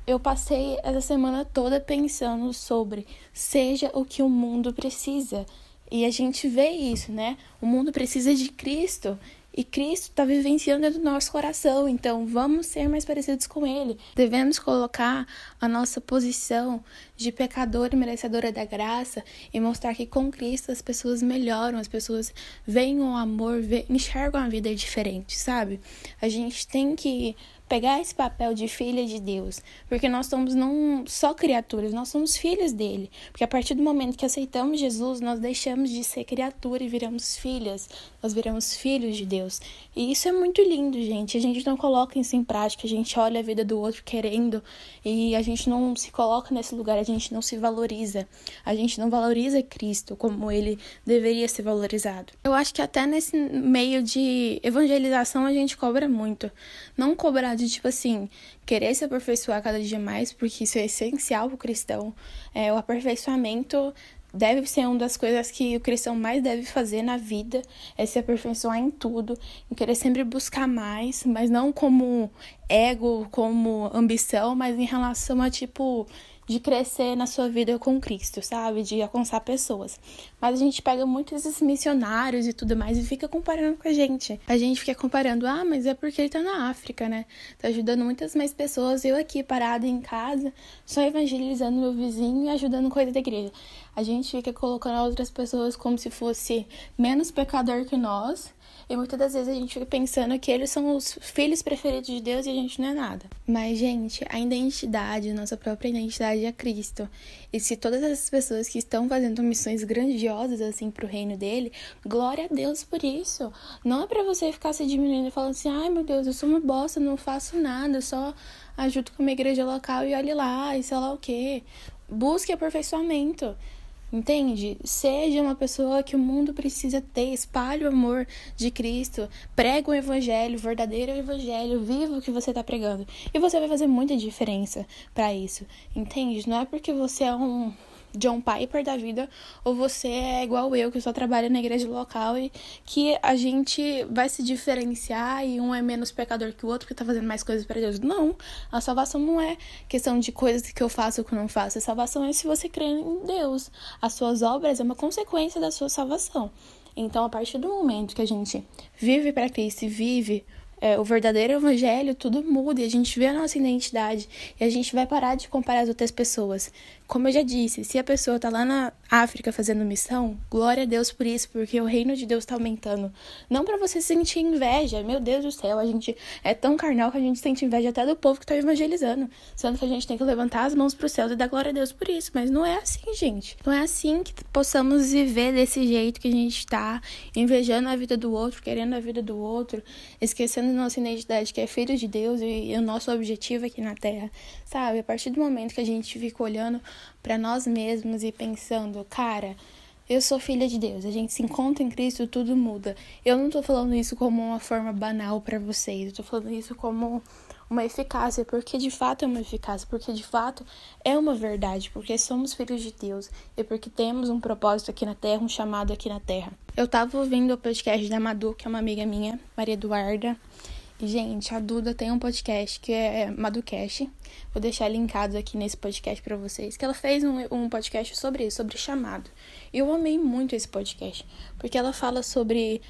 Eu 0.06 0.20
passei 0.20 0.78
essa 0.82 1.00
semana 1.00 1.44
toda 1.44 1.80
pensando 1.80 2.52
sobre 2.52 3.06
seja 3.32 3.90
o 3.94 4.04
que 4.04 4.22
o 4.22 4.28
mundo 4.28 4.72
precisa. 4.72 5.46
E 5.90 6.04
a 6.04 6.10
gente 6.10 6.48
vê 6.48 6.70
isso, 6.70 7.10
né? 7.10 7.36
O 7.60 7.66
mundo 7.66 7.92
precisa 7.92 8.34
de 8.34 8.48
Cristo. 8.50 9.18
E 9.54 9.62
Cristo 9.62 10.04
está 10.04 10.24
vivenciando 10.24 10.82
dentro 10.82 10.98
do 10.98 11.04
nosso 11.04 11.30
coração, 11.30 11.88
então 11.88 12.26
vamos 12.26 12.66
ser 12.66 12.88
mais 12.88 13.04
parecidos 13.04 13.46
com 13.46 13.66
Ele. 13.66 13.98
Devemos 14.14 14.58
colocar 14.58 15.26
a 15.60 15.68
nossa 15.68 16.00
posição 16.00 16.82
de 17.16 17.30
pecador 17.30 17.90
e 17.92 17.96
merecedora 17.96 18.50
da 18.50 18.64
graça 18.64 19.22
e 19.52 19.60
mostrar 19.60 19.94
que 19.94 20.06
com 20.06 20.30
Cristo 20.30 20.72
as 20.72 20.80
pessoas 20.80 21.22
melhoram, 21.22 21.78
as 21.78 21.88
pessoas 21.88 22.32
veem 22.66 23.00
o 23.00 23.14
amor, 23.14 23.60
enxergam 23.90 24.40
a 24.40 24.48
vida 24.48 24.74
diferente, 24.74 25.38
sabe? 25.38 25.80
A 26.20 26.28
gente 26.28 26.66
tem 26.66 26.96
que 26.96 27.36
pegar 27.72 28.02
esse 28.02 28.14
papel 28.14 28.52
de 28.52 28.68
filha 28.68 29.06
de 29.06 29.18
Deus, 29.18 29.62
porque 29.88 30.06
nós 30.06 30.26
somos 30.26 30.54
não 30.54 31.04
só 31.06 31.32
criaturas, 31.32 31.90
nós 31.94 32.10
somos 32.10 32.36
filhos 32.36 32.70
dele. 32.70 33.10
Porque 33.30 33.44
a 33.44 33.48
partir 33.48 33.72
do 33.72 33.82
momento 33.82 34.18
que 34.18 34.26
aceitamos 34.26 34.78
Jesus, 34.78 35.22
nós 35.22 35.40
deixamos 35.40 35.88
de 35.88 36.04
ser 36.04 36.24
criatura 36.24 36.84
e 36.84 36.88
viramos 36.88 37.34
filhas, 37.34 37.88
nós 38.22 38.34
viramos 38.34 38.76
filhos 38.76 39.16
de 39.16 39.24
Deus. 39.24 39.58
E 39.96 40.12
isso 40.12 40.28
é 40.28 40.32
muito 40.32 40.60
lindo, 40.60 41.00
gente. 41.02 41.38
A 41.38 41.40
gente 41.40 41.64
não 41.64 41.74
coloca 41.74 42.18
isso 42.18 42.36
em 42.36 42.44
prática, 42.44 42.86
a 42.86 42.90
gente 42.90 43.18
olha 43.18 43.40
a 43.40 43.42
vida 43.42 43.64
do 43.64 43.78
outro 43.78 44.02
querendo 44.04 44.62
e 45.02 45.34
a 45.34 45.40
gente 45.40 45.70
não 45.70 45.96
se 45.96 46.10
coloca 46.10 46.54
nesse 46.54 46.74
lugar, 46.74 46.98
a 46.98 47.02
gente 47.02 47.32
não 47.32 47.40
se 47.40 47.56
valoriza. 47.56 48.28
A 48.66 48.74
gente 48.74 49.00
não 49.00 49.08
valoriza 49.08 49.62
Cristo 49.62 50.14
como 50.14 50.52
ele 50.52 50.78
deveria 51.06 51.48
ser 51.48 51.62
valorizado. 51.62 52.34
Eu 52.44 52.52
acho 52.52 52.74
que 52.74 52.82
até 52.82 53.06
nesse 53.06 53.34
meio 53.34 54.02
de 54.02 54.60
evangelização 54.62 55.46
a 55.46 55.52
gente 55.54 55.74
cobra 55.74 56.06
muito. 56.06 56.52
Não 56.94 57.16
cobrar 57.16 57.61
de, 57.64 57.70
tipo 57.74 57.88
assim, 57.88 58.28
querer 58.66 58.94
se 58.94 59.04
aperfeiçoar 59.04 59.62
cada 59.62 59.80
dia 59.80 59.98
mais, 59.98 60.32
porque 60.32 60.64
isso 60.64 60.78
é 60.78 60.84
essencial 60.84 61.48
pro 61.48 61.56
cristão. 61.56 62.14
É, 62.54 62.72
o 62.72 62.76
aperfeiçoamento 62.76 63.94
deve 64.32 64.66
ser 64.66 64.86
uma 64.86 64.98
das 64.98 65.16
coisas 65.16 65.50
que 65.50 65.76
o 65.76 65.80
cristão 65.80 66.16
mais 66.16 66.42
deve 66.42 66.64
fazer 66.64 67.02
na 67.02 67.16
vida, 67.16 67.62
é 67.96 68.06
se 68.06 68.18
aperfeiçoar 68.18 68.78
em 68.78 68.90
tudo, 68.90 69.38
em 69.70 69.74
querer 69.74 69.94
sempre 69.94 70.24
buscar 70.24 70.66
mais, 70.66 71.24
mas 71.24 71.50
não 71.50 71.72
como 71.72 72.30
ego, 72.68 73.28
como 73.30 73.90
ambição, 73.92 74.54
mas 74.54 74.78
em 74.78 74.86
relação 74.86 75.40
a, 75.42 75.50
tipo, 75.50 76.06
de 76.46 76.58
crescer 76.58 77.16
na 77.16 77.26
sua 77.26 77.48
vida 77.48 77.78
com 77.78 78.00
Cristo, 78.00 78.42
sabe? 78.42 78.82
De 78.82 79.00
alcançar 79.00 79.40
pessoas. 79.40 79.98
Mas 80.40 80.54
a 80.54 80.58
gente 80.58 80.82
pega 80.82 81.06
muitos 81.06 81.44
esses 81.44 81.62
missionários 81.62 82.46
e 82.46 82.52
tudo 82.52 82.76
mais 82.76 82.98
e 82.98 83.02
fica 83.02 83.28
comparando 83.28 83.76
com 83.76 83.88
a 83.88 83.92
gente. 83.92 84.40
A 84.46 84.58
gente 84.58 84.80
fica 84.80 84.94
comparando, 84.94 85.46
ah, 85.46 85.64
mas 85.64 85.86
é 85.86 85.94
porque 85.94 86.20
ele 86.20 86.28
tá 86.28 86.40
na 86.40 86.68
África, 86.68 87.08
né? 87.08 87.26
Tá 87.58 87.68
ajudando 87.68 88.04
muitas 88.04 88.34
mais 88.34 88.52
pessoas. 88.52 89.04
Eu 89.04 89.16
aqui 89.16 89.42
parada 89.42 89.86
em 89.86 90.00
casa, 90.00 90.52
só 90.84 91.00
evangelizando 91.02 91.78
meu 91.78 91.92
vizinho 91.92 92.46
e 92.46 92.48
ajudando 92.50 92.90
coisa 92.90 93.12
da 93.12 93.20
igreja. 93.20 93.52
A 93.94 94.02
gente 94.02 94.30
fica 94.30 94.52
colocando 94.52 95.02
outras 95.02 95.30
pessoas 95.30 95.76
como 95.76 95.96
se 95.96 96.10
fosse 96.10 96.66
menos 96.98 97.30
pecador 97.30 97.84
que 97.84 97.96
nós 97.96 98.52
e 98.88 98.96
muitas 98.96 99.18
das 99.18 99.32
vezes 99.32 99.48
a 99.48 99.54
gente 99.54 99.72
fica 99.72 99.86
pensando 99.86 100.38
que 100.38 100.50
eles 100.50 100.70
são 100.70 100.96
os 100.96 101.18
filhos 101.20 101.62
preferidos 101.62 102.08
de 102.08 102.20
Deus 102.20 102.46
e 102.46 102.50
a 102.50 102.54
gente 102.54 102.80
não 102.80 102.88
é 102.88 102.94
nada. 102.94 103.26
Mas, 103.46 103.78
gente, 103.78 104.24
a 104.28 104.38
identidade, 104.38 105.32
nossa 105.32 105.56
própria 105.56 105.88
identidade 105.88 106.44
é 106.44 106.52
Cristo. 106.52 107.08
E 107.52 107.60
se 107.60 107.76
todas 107.76 108.02
essas 108.02 108.28
pessoas 108.28 108.68
que 108.68 108.78
estão 108.78 109.08
fazendo 109.08 109.42
missões 109.42 109.82
grandiosas 109.84 110.60
assim 110.60 110.90
pro 110.90 111.06
reino 111.06 111.36
dele, 111.36 111.72
glória 112.04 112.46
a 112.50 112.54
Deus 112.54 112.84
por 112.84 113.02
isso. 113.02 113.52
Não 113.84 114.02
é 114.02 114.06
para 114.06 114.22
você 114.24 114.52
ficar 114.52 114.72
se 114.72 114.86
diminuindo 114.86 115.28
e 115.28 115.30
falando 115.30 115.52
assim: 115.52 115.70
ai 115.70 115.88
meu 115.88 116.04
Deus, 116.04 116.26
eu 116.26 116.32
sou 116.32 116.48
uma 116.48 116.60
bosta, 116.60 117.00
não 117.00 117.16
faço 117.16 117.56
nada, 117.56 118.00
só 118.00 118.34
ajudo 118.76 119.12
com 119.12 119.22
uma 119.22 119.32
igreja 119.32 119.64
local 119.64 120.04
e 120.04 120.14
olhe 120.14 120.34
lá, 120.34 120.76
e 120.76 120.82
sei 120.82 120.96
lá 120.96 121.12
o 121.12 121.18
quê. 121.18 121.62
Busque 122.08 122.52
aperfeiçoamento. 122.52 123.56
Entende? 124.12 124.76
Seja 124.84 125.40
uma 125.40 125.54
pessoa 125.54 126.02
que 126.02 126.14
o 126.14 126.18
mundo 126.18 126.52
precisa 126.52 127.00
ter, 127.00 127.32
espalhe 127.32 127.84
o 127.84 127.88
amor 127.88 128.26
de 128.54 128.70
Cristo, 128.70 129.26
prega 129.56 129.90
o 129.90 129.94
evangelho, 129.94 130.56
o 130.56 130.58
verdadeiro 130.58 131.12
evangelho, 131.12 131.80
viva 131.80 132.18
o 132.18 132.20
que 132.20 132.30
você 132.30 132.50
está 132.50 132.62
pregando. 132.62 133.06
E 133.32 133.38
você 133.38 133.58
vai 133.58 133.70
fazer 133.70 133.86
muita 133.86 134.14
diferença 134.14 134.86
para 135.14 135.32
isso. 135.32 135.64
Entende? 135.96 136.46
Não 136.46 136.60
é 136.60 136.64
porque 136.66 136.92
você 136.92 137.24
é 137.24 137.34
um 137.34 137.72
John 138.16 138.40
Piper 138.40 138.84
da 138.84 138.96
vida, 138.96 139.28
ou 139.64 139.74
você 139.74 140.08
é 140.08 140.44
igual 140.44 140.74
eu, 140.76 140.90
que 140.90 141.00
só 141.00 141.12
trabalha 141.12 141.48
na 141.48 141.58
igreja 141.58 141.88
local 141.88 142.36
e 142.38 142.52
que 142.84 143.16
a 143.22 143.34
gente 143.36 144.04
vai 144.10 144.28
se 144.28 144.42
diferenciar 144.42 145.46
e 145.46 145.60
um 145.60 145.74
é 145.74 145.80
menos 145.80 146.12
pecador 146.12 146.52
que 146.52 146.66
o 146.66 146.68
outro 146.68 146.86
que 146.86 146.94
tá 146.94 147.04
fazendo 147.04 147.26
mais 147.26 147.42
coisas 147.42 147.66
para 147.66 147.80
Deus. 147.80 147.98
Não, 147.98 148.36
a 148.70 148.80
salvação 148.80 149.20
não 149.20 149.40
é 149.40 149.56
questão 149.88 150.18
de 150.18 150.32
coisas 150.32 150.70
que 150.70 150.82
eu 150.82 150.88
faço 150.88 151.20
ou 151.20 151.24
que 151.24 151.34
eu 151.34 151.38
não 151.38 151.48
faço. 151.48 151.78
A 151.78 151.80
salvação 151.80 152.24
é 152.24 152.32
se 152.32 152.46
você 152.46 152.68
crê 152.68 152.84
em 152.84 153.24
Deus. 153.26 153.70
As 154.00 154.14
suas 154.14 154.42
obras 154.42 154.80
é 154.80 154.82
uma 154.82 154.94
consequência 154.94 155.60
da 155.60 155.70
sua 155.70 155.88
salvação. 155.88 156.50
Então, 156.96 157.24
a 157.24 157.28
partir 157.28 157.58
do 157.58 157.68
momento 157.68 158.14
que 158.14 158.22
a 158.22 158.26
gente 158.26 158.62
vive 158.96 159.32
para 159.32 159.48
Cristo 159.48 159.84
e 159.84 159.88
vive 159.88 160.44
é, 160.82 160.98
o 160.98 161.04
verdadeiro 161.04 161.52
evangelho, 161.52 162.12
tudo 162.12 162.42
muda 162.42 162.80
e 162.80 162.84
a 162.84 162.90
gente 162.90 163.16
vê 163.16 163.28
a 163.28 163.32
nossa 163.32 163.56
identidade 163.56 164.28
e 164.58 164.64
a 164.64 164.68
gente 164.68 164.92
vai 164.92 165.06
parar 165.06 165.36
de 165.36 165.48
comparar 165.48 165.82
as 165.82 165.88
outras 165.88 166.10
pessoas. 166.10 166.72
Como 167.12 167.28
eu 167.28 167.32
já 167.32 167.42
disse, 167.42 167.84
se 167.84 167.98
a 167.98 168.02
pessoa 168.02 168.38
tá 168.38 168.48
lá 168.48 168.64
na 168.64 168.90
África 169.10 169.52
fazendo 169.52 169.84
missão, 169.84 170.38
glória 170.50 170.84
a 170.84 170.86
Deus 170.86 171.12
por 171.12 171.26
isso, 171.26 171.46
porque 171.50 171.78
o 171.78 171.84
reino 171.84 172.16
de 172.16 172.24
Deus 172.24 172.46
tá 172.46 172.54
aumentando. 172.54 173.12
Não 173.50 173.66
para 173.66 173.76
você 173.76 174.00
sentir 174.00 174.40
inveja, 174.40 175.02
meu 175.02 175.20
Deus 175.20 175.44
do 175.44 175.52
céu, 175.52 175.78
a 175.78 175.84
gente 175.84 176.16
é 176.42 176.54
tão 176.54 176.74
carnal 176.74 177.12
que 177.12 177.18
a 177.18 177.20
gente 177.20 177.38
sente 177.38 177.66
inveja 177.66 177.90
até 177.90 178.06
do 178.06 178.16
povo 178.16 178.40
que 178.40 178.46
tá 178.46 178.56
evangelizando, 178.56 179.28
sendo 179.54 179.78
que 179.78 179.84
a 179.84 179.88
gente 179.88 180.06
tem 180.06 180.16
que 180.16 180.24
levantar 180.24 180.64
as 180.64 180.74
mãos 180.74 180.94
pro 180.94 181.06
céu 181.06 181.30
e 181.30 181.36
dar 181.36 181.48
glória 181.48 181.68
a 181.68 181.74
Deus 181.74 181.92
por 181.92 182.08
isso, 182.08 182.30
mas 182.32 182.50
não 182.50 182.64
é 182.64 182.76
assim, 182.76 183.14
gente. 183.14 183.58
Não 183.66 183.74
é 183.74 183.80
assim 183.80 184.22
que 184.22 184.32
possamos 184.44 185.12
viver 185.12 185.52
desse 185.52 185.86
jeito 185.86 186.18
que 186.18 186.28
a 186.28 186.32
gente 186.32 186.64
tá, 186.64 187.02
invejando 187.36 187.90
a 187.90 187.94
vida 187.96 188.16
do 188.16 188.32
outro, 188.32 188.62
querendo 188.62 188.94
a 188.94 189.00
vida 189.00 189.22
do 189.22 189.36
outro, 189.36 189.82
esquecendo 190.18 190.72
nossa 190.72 190.98
identidade 190.98 191.52
que 191.52 191.60
é 191.60 191.66
filho 191.66 191.94
de 191.94 192.08
Deus 192.08 192.40
e, 192.40 192.72
o 192.74 192.80
nosso 192.80 193.12
objetivo 193.12 193.66
aqui 193.66 193.82
na 193.82 193.94
terra, 193.94 194.30
sabe? 194.64 195.00
A 195.00 195.04
partir 195.04 195.28
do 195.28 195.38
momento 195.38 195.74
que 195.74 195.80
a 195.82 195.84
gente 195.84 196.18
fica 196.18 196.42
olhando 196.42 196.80
para 197.22 197.38
nós 197.38 197.66
mesmos 197.66 198.22
e 198.22 198.32
pensando, 198.32 199.04
cara, 199.08 199.56
eu 200.08 200.20
sou 200.20 200.38
filha 200.38 200.68
de 200.68 200.78
Deus, 200.78 201.04
a 201.04 201.10
gente 201.10 201.32
se 201.32 201.42
encontra 201.42 201.82
em 201.82 201.88
Cristo, 201.88 202.26
tudo 202.26 202.56
muda. 202.56 202.96
Eu 203.24 203.38
não 203.38 203.48
tô 203.48 203.62
falando 203.62 203.94
isso 203.94 204.16
como 204.16 204.42
uma 204.42 204.60
forma 204.60 204.92
banal 204.92 205.40
para 205.40 205.58
vocês, 205.58 206.08
eu 206.08 206.12
tô 206.12 206.22
falando 206.22 206.50
isso 206.50 206.74
como 206.74 207.22
uma 207.70 207.84
eficácia, 207.84 208.44
porque 208.44 208.76
de 208.76 208.90
fato 208.90 209.24
é 209.24 209.28
uma 209.28 209.40
eficácia, 209.40 209.86
porque 209.88 210.12
de 210.12 210.22
fato 210.22 210.64
é 211.02 211.16
uma 211.16 211.34
verdade, 211.34 211.90
porque 211.90 212.18
somos 212.18 212.52
filhos 212.52 212.82
de 212.82 212.92
Deus 212.92 213.30
e 213.56 213.64
porque 213.64 213.88
temos 213.88 214.28
um 214.28 214.38
propósito 214.38 214.90
aqui 214.90 215.06
na 215.06 215.14
terra, 215.14 215.42
um 215.42 215.48
chamado 215.48 215.92
aqui 215.92 216.08
na 216.08 216.20
terra. 216.20 216.52
Eu 216.76 216.86
tava 216.86 217.16
ouvindo 217.18 217.54
o 217.54 217.58
podcast 217.58 218.06
da 218.08 218.20
Madu, 218.20 218.54
que 218.54 218.66
é 218.66 218.68
uma 218.68 218.78
amiga 218.78 219.06
minha, 219.06 219.40
Maria 219.56 219.74
Eduarda, 219.74 220.36
Gente, 221.04 221.52
a 221.52 221.58
Duda 221.58 221.92
tem 221.92 222.12
um 222.12 222.18
podcast 222.18 222.78
que 222.78 222.92
é 222.92 223.28
Maducast. 223.28 224.08
Vou 224.54 224.62
deixar 224.62 224.88
linkado 224.88 225.36
aqui 225.36 225.56
nesse 225.56 225.76
podcast 225.76 226.22
para 226.22 226.36
vocês. 226.36 226.76
Que 226.76 226.84
ela 226.84 226.94
fez 226.94 227.24
um, 227.24 227.44
um 227.50 227.68
podcast 227.68 228.16
sobre 228.16 228.46
isso, 228.46 228.58
sobre 228.58 228.78
chamado. 228.78 229.28
Eu 229.74 229.92
amei 229.92 230.16
muito 230.16 230.54
esse 230.54 230.68
podcast. 230.68 231.26
Porque 231.58 231.76
ela 231.76 231.92
fala 231.92 232.22
sobre 232.22 232.80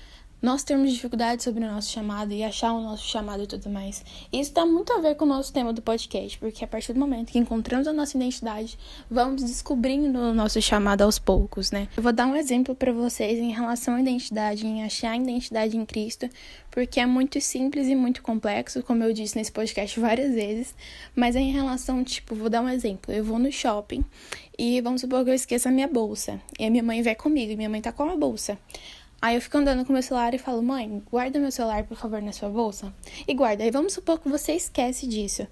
nós 0.43 0.65
termos 0.65 0.93
dificuldade 0.93 1.41
sobre 1.43 1.65
o 1.65 1.71
nosso 1.71 1.89
chamado 1.89 2.33
e 2.33 2.43
achar 2.43 2.73
o 2.73 2.81
nosso 2.83 3.07
chamado 3.07 3.45
e 3.45 3.47
tudo 3.47 3.71
mais. 3.71 4.05
Isso 4.33 4.53
tem 4.53 4.67
muito 4.67 4.93
a 4.93 4.99
ver 4.99 5.15
com 5.15 5.25
o 5.25 5.29
nosso 5.29 5.53
tema 5.53 5.73
do 5.73 5.81
podcast, 5.81 6.37
porque 6.39 6.65
a 6.65 6.67
partir 6.67 6.93
do 6.93 6.99
momento 6.99 7.31
que 7.31 7.39
encontramos 7.39 7.87
a 7.87 7.93
nossa 7.93 8.17
identidade, 8.17 8.77
vamos 9.09 9.45
descobrindo 9.45 10.19
o 10.19 10.35
nosso 10.35 10.61
chamado 10.61 11.03
aos 11.03 11.19
poucos, 11.19 11.71
né? 11.71 11.87
Eu 11.97 12.03
vou 12.03 12.13
dar 12.13 12.27
um 12.27 12.35
exemplo 12.35 12.75
para 12.75 12.93
vocês 12.93 13.39
em 13.39 13.53
relação 13.53 13.95
à 13.95 14.01
identidade, 14.01 14.67
em 14.67 14.83
achar 14.83 15.13
a 15.13 15.17
identidade 15.17 15.77
em 15.77 15.87
Cristo, 15.87 16.29
porque 16.73 16.99
é 16.99 17.07
muito 17.07 17.41
simples 17.41 17.87
e 17.87 17.95
muito 17.95 18.21
complexo, 18.21 18.83
como 18.83 19.05
eu 19.05 19.13
disse 19.13 19.37
nesse 19.37 19.53
podcast 19.53 20.01
várias 20.01 20.35
vezes, 20.35 20.75
mas 21.15 21.37
é 21.37 21.41
em 21.41 21.53
relação, 21.53 22.03
tipo, 22.03 22.35
vou 22.35 22.51
dar 22.51 22.63
um 22.63 22.69
exemplo. 22.69 23.15
Eu 23.15 23.23
vou 23.23 23.39
no 23.39 23.53
shopping 23.53 24.05
e 24.59 24.81
vamos 24.81 25.03
supor 25.03 25.23
que 25.25 25.31
eu 25.31 25.35
esqueça 25.35 25.69
a 25.69 25.73
minha 25.73 25.87
bolsa, 25.87 26.41
e 26.59 26.65
a 26.65 26.71
minha 26.71 26.83
mãe 26.83 27.01
vai 27.01 27.15
comigo, 27.15 27.53
e 27.53 27.57
minha 27.57 27.69
mãe 27.69 27.81
tá 27.81 27.93
com 27.93 28.05
a 28.05 28.17
bolsa. 28.17 28.59
Aí 29.23 29.37
eu 29.37 29.41
fico 29.41 29.57
andando 29.57 29.85
com 29.85 29.93
meu 29.93 30.02
celular 30.02 30.35
e 30.35 30.38
falo, 30.38 30.61
mãe, 30.61 31.00
guarda 31.09 31.38
meu 31.38 31.52
celular, 31.52 31.85
por 31.85 31.97
favor, 31.97 32.21
na 32.21 32.33
sua 32.33 32.49
bolsa. 32.49 32.93
E 33.26 33.33
guarda. 33.33 33.62
Aí 33.62 33.71
vamos 33.71 33.93
supor 33.93 34.19
que 34.19 34.29
você 34.29 34.52
esquece 34.55 35.07
disso. 35.07 35.47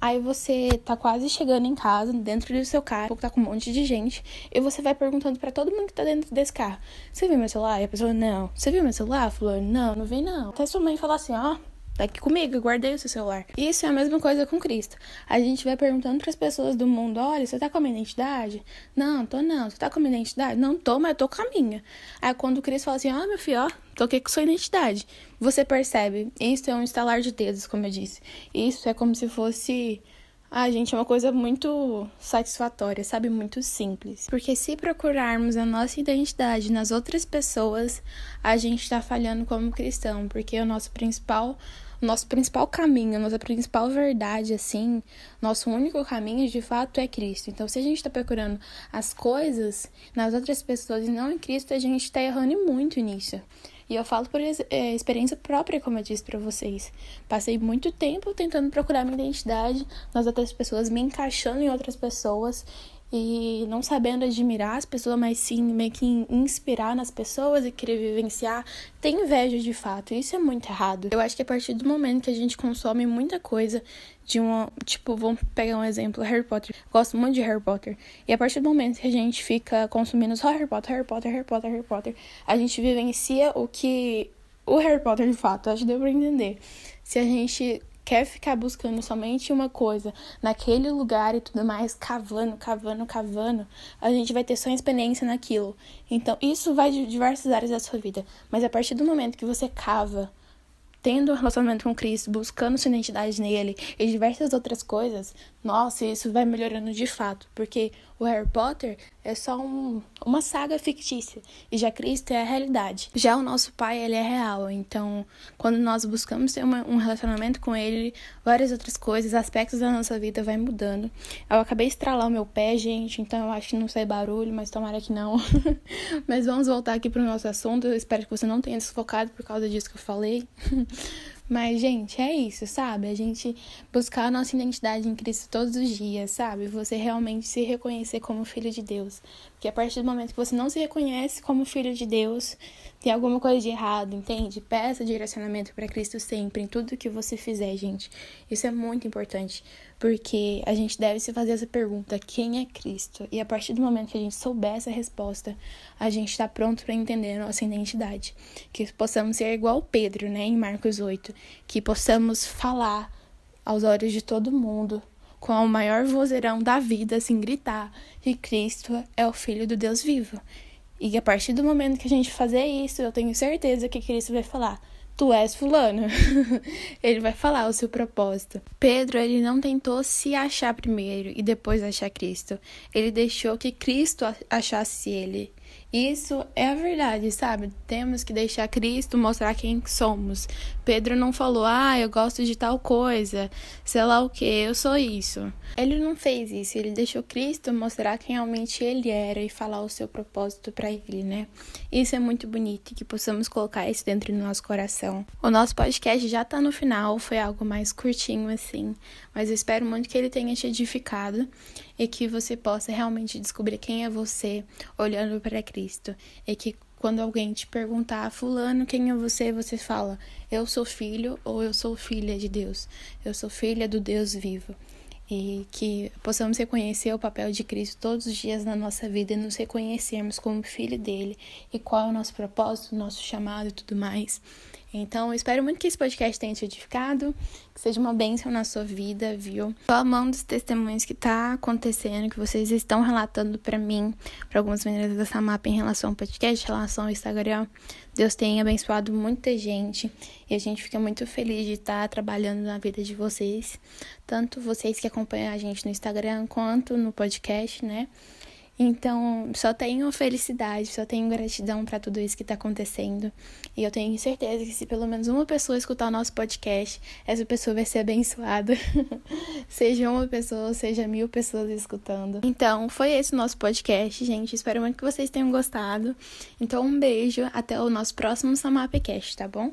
Aí 0.00 0.20
você 0.20 0.68
tá 0.84 0.96
quase 0.96 1.28
chegando 1.28 1.66
em 1.66 1.74
casa, 1.74 2.12
dentro 2.12 2.56
do 2.56 2.64
seu 2.64 2.80
carro, 2.80 3.16
tá 3.16 3.28
com 3.28 3.40
um 3.40 3.44
monte 3.44 3.72
de 3.72 3.84
gente, 3.84 4.22
e 4.54 4.60
você 4.60 4.80
vai 4.80 4.94
perguntando 4.94 5.40
para 5.40 5.50
todo 5.50 5.72
mundo 5.72 5.86
que 5.86 5.94
tá 5.94 6.04
dentro 6.04 6.32
desse 6.32 6.52
carro: 6.52 6.78
Você 7.12 7.26
viu 7.26 7.36
meu 7.36 7.48
celular? 7.48 7.80
E 7.80 7.84
a 7.84 7.88
pessoa, 7.88 8.12
não. 8.12 8.48
Você 8.54 8.70
viu 8.70 8.84
meu 8.84 8.92
celular? 8.92 9.28
Falou, 9.30 9.60
não, 9.60 9.96
não 9.96 10.04
vi 10.04 10.22
não. 10.22 10.50
Até 10.50 10.64
sua 10.64 10.80
mãe 10.80 10.96
falar 10.96 11.16
assim: 11.16 11.32
Ó, 11.32 11.54
oh, 11.54 11.75
tá 11.96 12.04
aqui 12.04 12.20
comigo, 12.20 12.60
guardei 12.60 12.94
o 12.94 12.98
seu 12.98 13.08
celular. 13.08 13.46
Isso 13.56 13.86
é 13.86 13.88
a 13.88 13.92
mesma 13.92 14.20
coisa 14.20 14.46
com 14.46 14.58
Cristo. 14.58 14.96
A 15.28 15.38
gente 15.38 15.64
vai 15.64 15.76
perguntando 15.76 16.18
para 16.18 16.30
as 16.30 16.36
pessoas 16.36 16.76
do 16.76 16.86
mundo: 16.86 17.18
olha, 17.18 17.46
você 17.46 17.58
tá 17.58 17.70
com 17.70 17.78
a 17.78 17.80
minha 17.80 17.94
identidade? 17.94 18.62
Não, 18.94 19.24
tô 19.24 19.40
não. 19.40 19.70
Você 19.70 19.76
tá 19.76 19.88
com 19.88 19.98
a 19.98 20.02
minha 20.02 20.14
identidade? 20.14 20.60
Não 20.60 20.76
tô, 20.76 20.98
mas 20.98 21.10
eu 21.10 21.16
tô 21.16 21.28
com 21.28 21.42
a 21.42 21.50
minha. 21.50 21.82
Aí 22.20 22.34
quando 22.34 22.62
Cristo 22.62 22.84
fala 22.84 22.96
assim: 22.96 23.12
ó, 23.12 23.22
oh, 23.22 23.26
meu 23.26 23.38
filho, 23.38 23.60
ó, 23.60 23.70
toquei 23.94 24.20
com 24.20 24.28
sua 24.28 24.42
identidade. 24.42 25.06
Você 25.40 25.64
percebe, 25.64 26.32
isso 26.38 26.70
é 26.70 26.74
um 26.74 26.82
estalar 26.82 27.20
de 27.20 27.32
dedos, 27.32 27.66
como 27.66 27.86
eu 27.86 27.90
disse. 27.90 28.20
Isso 28.52 28.88
é 28.88 28.94
como 28.94 29.14
se 29.14 29.28
fosse. 29.28 30.02
Ah, 30.48 30.70
gente, 30.70 30.94
é 30.94 30.98
uma 30.98 31.04
coisa 31.04 31.32
muito 31.32 32.08
satisfatória, 32.20 33.02
sabe? 33.02 33.28
Muito 33.28 33.62
simples. 33.62 34.28
Porque 34.30 34.54
se 34.54 34.76
procurarmos 34.76 35.56
a 35.56 35.66
nossa 35.66 35.98
identidade 35.98 36.70
nas 36.70 36.92
outras 36.92 37.24
pessoas, 37.24 38.00
a 38.42 38.56
gente 38.56 38.82
está 38.82 39.02
falhando 39.02 39.44
como 39.44 39.72
cristão, 39.72 40.28
porque 40.28 40.58
o 40.60 40.64
nosso 40.64 40.92
principal 40.92 41.58
nosso 42.00 42.26
principal 42.26 42.66
caminho, 42.66 43.18
nossa 43.18 43.38
principal 43.38 43.88
verdade, 43.88 44.54
assim, 44.54 45.02
nosso 45.40 45.70
único 45.70 46.04
caminho 46.04 46.48
de 46.48 46.60
fato 46.60 47.00
é 47.00 47.08
Cristo. 47.08 47.50
Então, 47.50 47.66
se 47.66 47.78
a 47.78 47.82
gente 47.82 47.96
está 47.96 48.10
procurando 48.10 48.58
as 48.92 49.14
coisas 49.14 49.90
nas 50.14 50.34
outras 50.34 50.62
pessoas 50.62 51.06
e 51.06 51.10
não 51.10 51.30
em 51.30 51.38
Cristo, 51.38 51.74
a 51.74 51.78
gente 51.78 52.04
está 52.04 52.20
errando 52.20 52.66
muito 52.66 53.00
nisso. 53.00 53.40
E 53.88 53.94
eu 53.94 54.04
falo 54.04 54.28
por 54.28 54.40
é, 54.40 54.94
experiência 54.94 55.36
própria, 55.36 55.80
como 55.80 55.98
eu 55.98 56.02
disse 56.02 56.22
para 56.22 56.38
vocês. 56.38 56.92
Passei 57.28 57.56
muito 57.56 57.92
tempo 57.92 58.34
tentando 58.34 58.68
procurar 58.68 59.04
minha 59.04 59.14
identidade 59.14 59.86
nas 60.12 60.26
outras 60.26 60.52
pessoas, 60.52 60.90
me 60.90 61.00
encaixando 61.00 61.60
em 61.60 61.70
outras 61.70 61.94
pessoas 61.94 62.66
e 63.12 63.64
não 63.68 63.82
sabendo 63.82 64.24
admirar 64.24 64.76
as 64.76 64.84
pessoas, 64.84 65.18
mas 65.18 65.38
sim 65.38 65.62
meio 65.62 65.90
que 65.90 66.04
inspirar 66.28 66.94
nas 66.96 67.10
pessoas 67.10 67.64
e 67.64 67.70
querer 67.70 67.98
vivenciar, 67.98 68.64
tem 69.00 69.22
inveja 69.22 69.58
de 69.58 69.72
fato. 69.72 70.12
Isso 70.12 70.34
é 70.34 70.38
muito 70.38 70.68
errado. 70.68 71.08
Eu 71.12 71.20
acho 71.20 71.36
que 71.36 71.42
a 71.42 71.44
partir 71.44 71.74
do 71.74 71.86
momento 71.86 72.24
que 72.24 72.30
a 72.30 72.34
gente 72.34 72.56
consome 72.56 73.06
muita 73.06 73.38
coisa 73.38 73.82
de 74.24 74.40
uma, 74.40 74.68
tipo, 74.84 75.16
vamos 75.16 75.40
pegar 75.54 75.78
um 75.78 75.84
exemplo, 75.84 76.22
Harry 76.24 76.42
Potter. 76.42 76.74
Gosto 76.92 77.16
muito 77.16 77.34
de 77.34 77.40
Harry 77.42 77.60
Potter. 77.60 77.96
E 78.26 78.32
a 78.32 78.38
partir 78.38 78.58
do 78.58 78.68
momento 78.68 78.98
que 78.98 79.06
a 79.06 79.12
gente 79.12 79.42
fica 79.44 79.86
consumindo 79.86 80.36
só 80.36 80.50
Harry 80.50 80.66
Potter, 80.66 80.90
Harry 80.90 81.04
Potter, 81.04 81.30
Harry 81.30 81.44
Potter, 81.44 81.70
Harry 81.70 81.84
Potter, 81.84 82.16
a 82.44 82.56
gente 82.56 82.80
vivencia 82.80 83.52
o 83.54 83.68
que 83.68 84.30
o 84.66 84.78
Harry 84.78 85.00
Potter 85.00 85.28
de 85.30 85.36
fato, 85.36 85.70
acho 85.70 85.82
que 85.82 85.86
deu 85.86 86.00
pra 86.00 86.10
entender. 86.10 86.58
Se 87.04 87.20
a 87.20 87.22
gente 87.22 87.80
quer 88.06 88.24
ficar 88.24 88.54
buscando 88.54 89.02
somente 89.02 89.52
uma 89.52 89.68
coisa 89.68 90.14
naquele 90.40 90.88
lugar 90.92 91.34
e 91.34 91.40
tudo 91.40 91.64
mais, 91.64 91.92
cavando, 91.92 92.56
cavando, 92.56 93.04
cavando, 93.04 93.66
a 94.00 94.10
gente 94.10 94.32
vai 94.32 94.44
ter 94.44 94.54
só 94.54 94.70
experiência 94.70 95.26
naquilo. 95.26 95.76
Então, 96.08 96.38
isso 96.40 96.72
vai 96.72 96.92
de 96.92 97.04
diversas 97.04 97.52
áreas 97.52 97.72
da 97.72 97.80
sua 97.80 97.98
vida. 97.98 98.24
Mas 98.48 98.62
a 98.62 98.70
partir 98.70 98.94
do 98.94 99.04
momento 99.04 99.36
que 99.36 99.44
você 99.44 99.68
cava 99.68 100.32
tendo 101.02 101.32
um 101.32 101.34
relacionamento 101.34 101.82
com 101.82 101.94
Cristo, 101.94 102.30
buscando 102.30 102.78
sua 102.78 102.90
identidade 102.90 103.40
nele 103.40 103.76
e 103.98 104.06
diversas 104.06 104.52
outras 104.52 104.84
coisas, 104.84 105.34
nossa, 105.62 106.04
isso 106.04 106.32
vai 106.32 106.44
melhorando 106.44 106.92
de 106.92 107.06
fato, 107.08 107.48
porque 107.56 107.90
o 108.20 108.24
Harry 108.24 108.48
Potter 108.48 108.98
é 109.26 109.34
só 109.34 109.58
um, 109.58 110.00
uma 110.24 110.40
saga 110.40 110.78
fictícia 110.78 111.42
e 111.70 111.76
já 111.76 111.90
Cristo 111.90 112.30
é 112.30 112.40
a 112.40 112.44
realidade. 112.44 113.10
Já 113.12 113.36
o 113.36 113.42
nosso 113.42 113.72
pai, 113.72 113.98
ele 113.98 114.14
é 114.14 114.22
real, 114.22 114.70
então 114.70 115.26
quando 115.58 115.78
nós 115.78 116.04
buscamos 116.04 116.52
ter 116.52 116.62
uma, 116.62 116.86
um 116.86 116.96
relacionamento 116.96 117.60
com 117.60 117.74
ele, 117.74 118.14
várias 118.44 118.70
outras 118.70 118.96
coisas, 118.96 119.34
aspectos 119.34 119.80
da 119.80 119.90
nossa 119.90 120.18
vida 120.20 120.44
vai 120.44 120.56
mudando. 120.56 121.10
Eu 121.50 121.58
acabei 121.58 121.88
de 121.88 121.94
estralar 121.94 122.28
o 122.28 122.30
meu 122.30 122.46
pé, 122.46 122.78
gente, 122.78 123.20
então 123.20 123.46
eu 123.46 123.50
acho 123.50 123.70
que 123.70 123.76
não 123.76 123.88
sai 123.88 124.06
barulho, 124.06 124.52
mas 124.52 124.70
tomara 124.70 125.00
que 125.00 125.12
não. 125.12 125.36
mas 126.28 126.46
vamos 126.46 126.68
voltar 126.68 126.94
aqui 126.94 127.10
para 127.10 127.20
o 127.20 127.24
nosso 127.24 127.48
assunto. 127.48 127.88
Eu 127.88 127.96
espero 127.96 128.22
que 128.22 128.30
você 128.30 128.46
não 128.46 128.60
tenha 128.60 128.78
desfocado 128.78 129.30
por 129.32 129.44
causa 129.44 129.68
disso 129.68 129.90
que 129.90 129.96
eu 129.96 130.00
falei. 130.00 130.46
Mas, 131.48 131.80
gente, 131.80 132.20
é 132.20 132.34
isso, 132.34 132.66
sabe? 132.66 133.06
A 133.08 133.14
gente 133.14 133.54
buscar 133.92 134.24
a 134.24 134.30
nossa 134.30 134.56
identidade 134.56 135.08
em 135.08 135.14
Cristo 135.14 135.48
todos 135.48 135.76
os 135.76 135.90
dias, 135.90 136.32
sabe? 136.32 136.66
Você 136.66 136.96
realmente 136.96 137.46
se 137.46 137.62
reconhecer 137.62 138.18
como 138.18 138.44
filho 138.44 138.70
de 138.70 138.82
Deus. 138.82 139.22
Porque 139.56 139.68
a 139.68 139.72
partir 139.72 140.00
do 140.02 140.06
momento 140.06 140.30
que 140.30 140.36
você 140.36 140.54
não 140.54 140.68
se 140.68 140.78
reconhece 140.78 141.40
como 141.40 141.64
filho 141.64 141.94
de 141.94 142.04
Deus, 142.04 142.58
tem 143.00 143.10
alguma 143.10 143.40
coisa 143.40 143.58
de 143.58 143.70
errado, 143.70 144.14
entende? 144.14 144.60
Peça 144.60 145.02
direcionamento 145.02 145.72
para 145.74 145.88
Cristo 145.88 146.20
sempre, 146.20 146.62
em 146.62 146.66
tudo 146.66 146.96
que 146.96 147.08
você 147.08 147.38
fizer, 147.38 147.74
gente. 147.74 148.10
Isso 148.50 148.66
é 148.66 148.70
muito 148.70 149.08
importante, 149.08 149.64
porque 149.98 150.62
a 150.66 150.74
gente 150.74 150.98
deve 150.98 151.20
se 151.20 151.32
fazer 151.32 151.52
essa 151.52 151.66
pergunta: 151.66 152.18
quem 152.18 152.60
é 152.60 152.66
Cristo? 152.66 153.26
E 153.32 153.40
a 153.40 153.46
partir 153.46 153.72
do 153.72 153.80
momento 153.80 154.10
que 154.10 154.18
a 154.18 154.20
gente 154.20 154.34
souber 154.34 154.74
essa 154.74 154.90
resposta, 154.90 155.56
a 155.98 156.10
gente 156.10 156.32
está 156.32 156.46
pronto 156.46 156.84
para 156.84 156.94
entender 156.94 157.38
a 157.38 157.46
nossa 157.46 157.64
identidade. 157.64 158.34
Que 158.70 158.92
possamos 158.92 159.38
ser 159.38 159.54
igual 159.54 159.80
Pedro, 159.80 160.28
né, 160.28 160.44
em 160.44 160.56
Marcos 160.56 161.00
8, 161.00 161.34
que 161.66 161.80
possamos 161.80 162.46
falar 162.46 163.10
aos 163.64 163.84
olhos 163.84 164.12
de 164.12 164.20
todo 164.20 164.52
mundo 164.52 165.02
com 165.40 165.52
o 165.52 165.68
maior 165.68 166.04
vozeirão 166.04 166.58
da 166.58 166.78
vida, 166.78 167.16
assim, 167.16 167.40
gritar 167.40 167.92
que 168.20 168.34
Cristo 168.34 169.04
é 169.16 169.26
o 169.26 169.32
Filho 169.32 169.66
do 169.66 169.76
Deus 169.76 170.02
vivo. 170.02 170.40
E 170.98 171.16
a 171.16 171.22
partir 171.22 171.52
do 171.52 171.62
momento 171.62 171.98
que 171.98 172.06
a 172.06 172.10
gente 172.10 172.32
fazer 172.32 172.64
isso, 172.64 173.02
eu 173.02 173.12
tenho 173.12 173.34
certeza 173.34 173.88
que 173.88 174.00
Cristo 174.00 174.32
vai 174.32 174.42
falar: 174.42 174.80
Tu 175.16 175.32
és 175.32 175.54
fulano. 175.54 176.02
ele 177.02 177.20
vai 177.20 177.32
falar 177.32 177.68
o 177.68 177.72
seu 177.72 177.88
propósito. 177.88 178.60
Pedro, 178.78 179.18
ele 179.18 179.40
não 179.40 179.60
tentou 179.60 180.02
se 180.02 180.34
achar 180.34 180.74
primeiro 180.74 181.32
e 181.34 181.42
depois 181.42 181.82
achar 181.82 182.10
Cristo. 182.10 182.58
Ele 182.94 183.10
deixou 183.10 183.56
que 183.56 183.72
Cristo 183.72 184.24
achasse 184.50 185.10
ele. 185.10 185.52
Isso 185.92 186.44
é 186.54 186.68
a 186.68 186.74
verdade, 186.74 187.30
sabe? 187.30 187.72
Temos 187.86 188.24
que 188.24 188.32
deixar 188.32 188.66
Cristo 188.68 189.16
mostrar 189.16 189.54
quem 189.54 189.80
somos. 189.86 190.48
Pedro 190.84 191.16
não 191.16 191.32
falou, 191.32 191.64
ah, 191.64 191.98
eu 191.98 192.10
gosto 192.10 192.44
de 192.44 192.56
tal 192.56 192.78
coisa, 192.78 193.50
sei 193.84 194.04
lá 194.04 194.20
o 194.20 194.28
que, 194.28 194.44
eu 194.44 194.74
sou 194.74 194.96
isso. 194.96 195.52
Ele 195.76 195.98
não 195.98 196.16
fez 196.16 196.50
isso, 196.50 196.76
ele 196.76 196.90
deixou 196.90 197.22
Cristo 197.22 197.72
mostrar 197.72 198.18
quem 198.18 198.34
realmente 198.34 198.84
ele 198.84 199.08
era 199.08 199.40
e 199.40 199.48
falar 199.48 199.80
o 199.80 199.88
seu 199.88 200.06
propósito 200.06 200.70
para 200.70 200.90
ele, 200.90 201.22
né? 201.22 201.46
Isso 201.90 202.14
é 202.14 202.18
muito 202.18 202.46
bonito 202.46 202.94
que 202.94 203.04
possamos 203.04 203.48
colocar 203.48 203.88
isso 203.88 204.04
dentro 204.04 204.32
do 204.32 204.38
nosso 204.38 204.62
coração. 204.62 205.24
O 205.42 205.50
nosso 205.50 205.74
podcast 205.74 206.28
já 206.28 206.44
tá 206.44 206.60
no 206.60 206.72
final, 206.72 207.18
foi 207.18 207.38
algo 207.38 207.64
mais 207.64 207.92
curtinho 207.92 208.48
assim, 208.48 208.94
mas 209.34 209.48
eu 209.48 209.54
espero 209.54 209.86
muito 209.86 210.08
que 210.08 210.18
ele 210.18 210.30
tenha 210.30 210.54
te 210.54 210.66
edificado 210.66 211.48
e 211.98 212.06
que 212.06 212.28
você 212.28 212.56
possa 212.56 212.92
realmente 212.92 213.38
descobrir 213.38 213.78
quem 213.78 214.04
é 214.04 214.10
você 214.10 214.64
olhando 214.98 215.40
para 215.40 215.62
Cristo 215.62 216.14
e 216.46 216.54
que 216.54 216.76
quando 216.98 217.20
alguém 217.20 217.52
te 217.52 217.66
perguntar, 217.66 218.30
fulano, 218.30 218.86
quem 218.86 219.10
é 219.10 219.14
você? 219.14 219.52
Você 219.52 219.76
fala, 219.76 220.18
eu 220.50 220.66
sou 220.66 220.84
filho 220.84 221.38
ou 221.44 221.62
eu 221.62 221.72
sou 221.72 221.94
filha 221.94 222.38
de 222.38 222.48
Deus. 222.48 222.88
Eu 223.24 223.34
sou 223.34 223.50
filha 223.50 223.86
do 223.86 224.00
Deus 224.00 224.34
vivo. 224.34 224.74
E 225.30 225.66
que 225.70 226.10
possamos 226.22 226.56
reconhecer 226.56 227.12
o 227.12 227.18
papel 227.18 227.50
de 227.50 227.64
Cristo 227.64 227.98
todos 228.00 228.26
os 228.26 228.36
dias 228.36 228.64
na 228.64 228.76
nossa 228.76 229.08
vida 229.08 229.32
e 229.32 229.36
nos 229.36 229.56
reconhecermos 229.56 230.38
como 230.38 230.62
filho 230.62 230.98
dele 230.98 231.36
e 231.72 231.78
qual 231.78 232.06
é 232.06 232.10
o 232.10 232.12
nosso 232.12 232.32
propósito, 232.32 232.94
nosso 232.94 233.22
chamado 233.22 233.68
e 233.68 233.72
tudo 233.72 233.96
mais. 233.96 234.40
Então, 234.92 235.28
eu 235.28 235.34
espero 235.34 235.62
muito 235.62 235.78
que 235.78 235.86
esse 235.86 235.98
podcast 235.98 236.38
tenha 236.38 236.54
te 236.54 236.64
edificado, 236.64 237.34
que 237.74 237.80
seja 237.80 238.00
uma 238.00 238.14
bênção 238.14 238.50
na 238.50 238.64
sua 238.64 238.84
vida, 238.84 239.36
viu? 239.36 239.74
Tô 239.86 239.92
amando 239.92 240.30
os 240.30 240.42
testemunhos 240.42 241.04
que 241.04 241.12
tá 241.12 241.54
acontecendo, 241.54 242.30
que 242.30 242.38
vocês 242.38 242.70
estão 242.70 243.02
relatando 243.02 243.58
para 243.58 243.78
mim, 243.78 244.14
para 244.48 244.60
algumas 244.60 244.84
meninas 244.84 245.16
dessa 245.16 245.40
mapa 245.40 245.68
em 245.68 245.76
relação 245.76 246.10
ao 246.10 246.16
podcast, 246.16 246.64
em 246.64 246.68
relação 246.68 247.04
ao 247.04 247.10
Instagram. 247.10 247.66
Deus 248.14 248.34
tem 248.34 248.60
abençoado 248.60 249.12
muita 249.12 249.56
gente 249.58 250.10
e 250.48 250.54
a 250.54 250.58
gente 250.58 250.82
fica 250.82 250.98
muito 250.98 251.26
feliz 251.26 251.66
de 251.66 251.72
estar 251.72 252.02
tá 252.02 252.08
trabalhando 252.08 252.62
na 252.62 252.78
vida 252.78 253.02
de 253.02 253.14
vocês, 253.14 253.78
tanto 254.26 254.60
vocês 254.60 254.98
que 254.98 255.06
acompanham 255.06 255.52
a 255.52 255.58
gente 255.58 255.84
no 255.84 255.90
Instagram 255.90 256.46
quanto 256.46 256.96
no 256.96 257.12
podcast, 257.12 257.84
né? 257.84 258.08
Então, 258.78 259.50
só 259.54 259.72
tenho 259.72 260.10
felicidade, 260.12 260.88
só 260.88 261.06
tenho 261.06 261.28
gratidão 261.30 261.84
para 261.84 261.98
tudo 261.98 262.20
isso 262.20 262.36
que 262.36 262.42
está 262.42 262.54
acontecendo. 262.54 263.32
E 263.74 263.82
eu 263.82 263.90
tenho 263.90 264.18
certeza 264.18 264.64
que 264.64 264.72
se 264.72 264.84
pelo 264.84 265.06
menos 265.06 265.28
uma 265.28 265.46
pessoa 265.46 265.78
escutar 265.78 266.08
o 266.08 266.10
nosso 266.10 266.32
podcast, 266.32 267.00
essa 267.26 267.44
pessoa 267.46 267.74
vai 267.74 267.86
ser 267.86 268.00
abençoada. 268.00 268.74
seja 269.68 270.10
uma 270.10 270.26
pessoa, 270.26 270.74
seja 270.74 271.08
mil 271.08 271.28
pessoas 271.28 271.70
escutando. 271.70 272.40
Então, 272.44 272.88
foi 272.88 273.12
esse 273.12 273.32
o 273.32 273.36
nosso 273.36 273.56
podcast, 273.56 274.24
gente. 274.24 274.54
Espero 274.54 274.80
muito 274.80 274.96
que 274.96 275.04
vocês 275.04 275.30
tenham 275.30 275.50
gostado. 275.50 276.14
Então, 276.60 276.84
um 276.84 276.98
beijo. 276.98 277.48
Até 277.54 277.80
o 277.80 277.88
nosso 277.88 278.14
próximo 278.14 278.54
Samapcast, 278.56 279.36
tá 279.36 279.48
bom? 279.48 279.72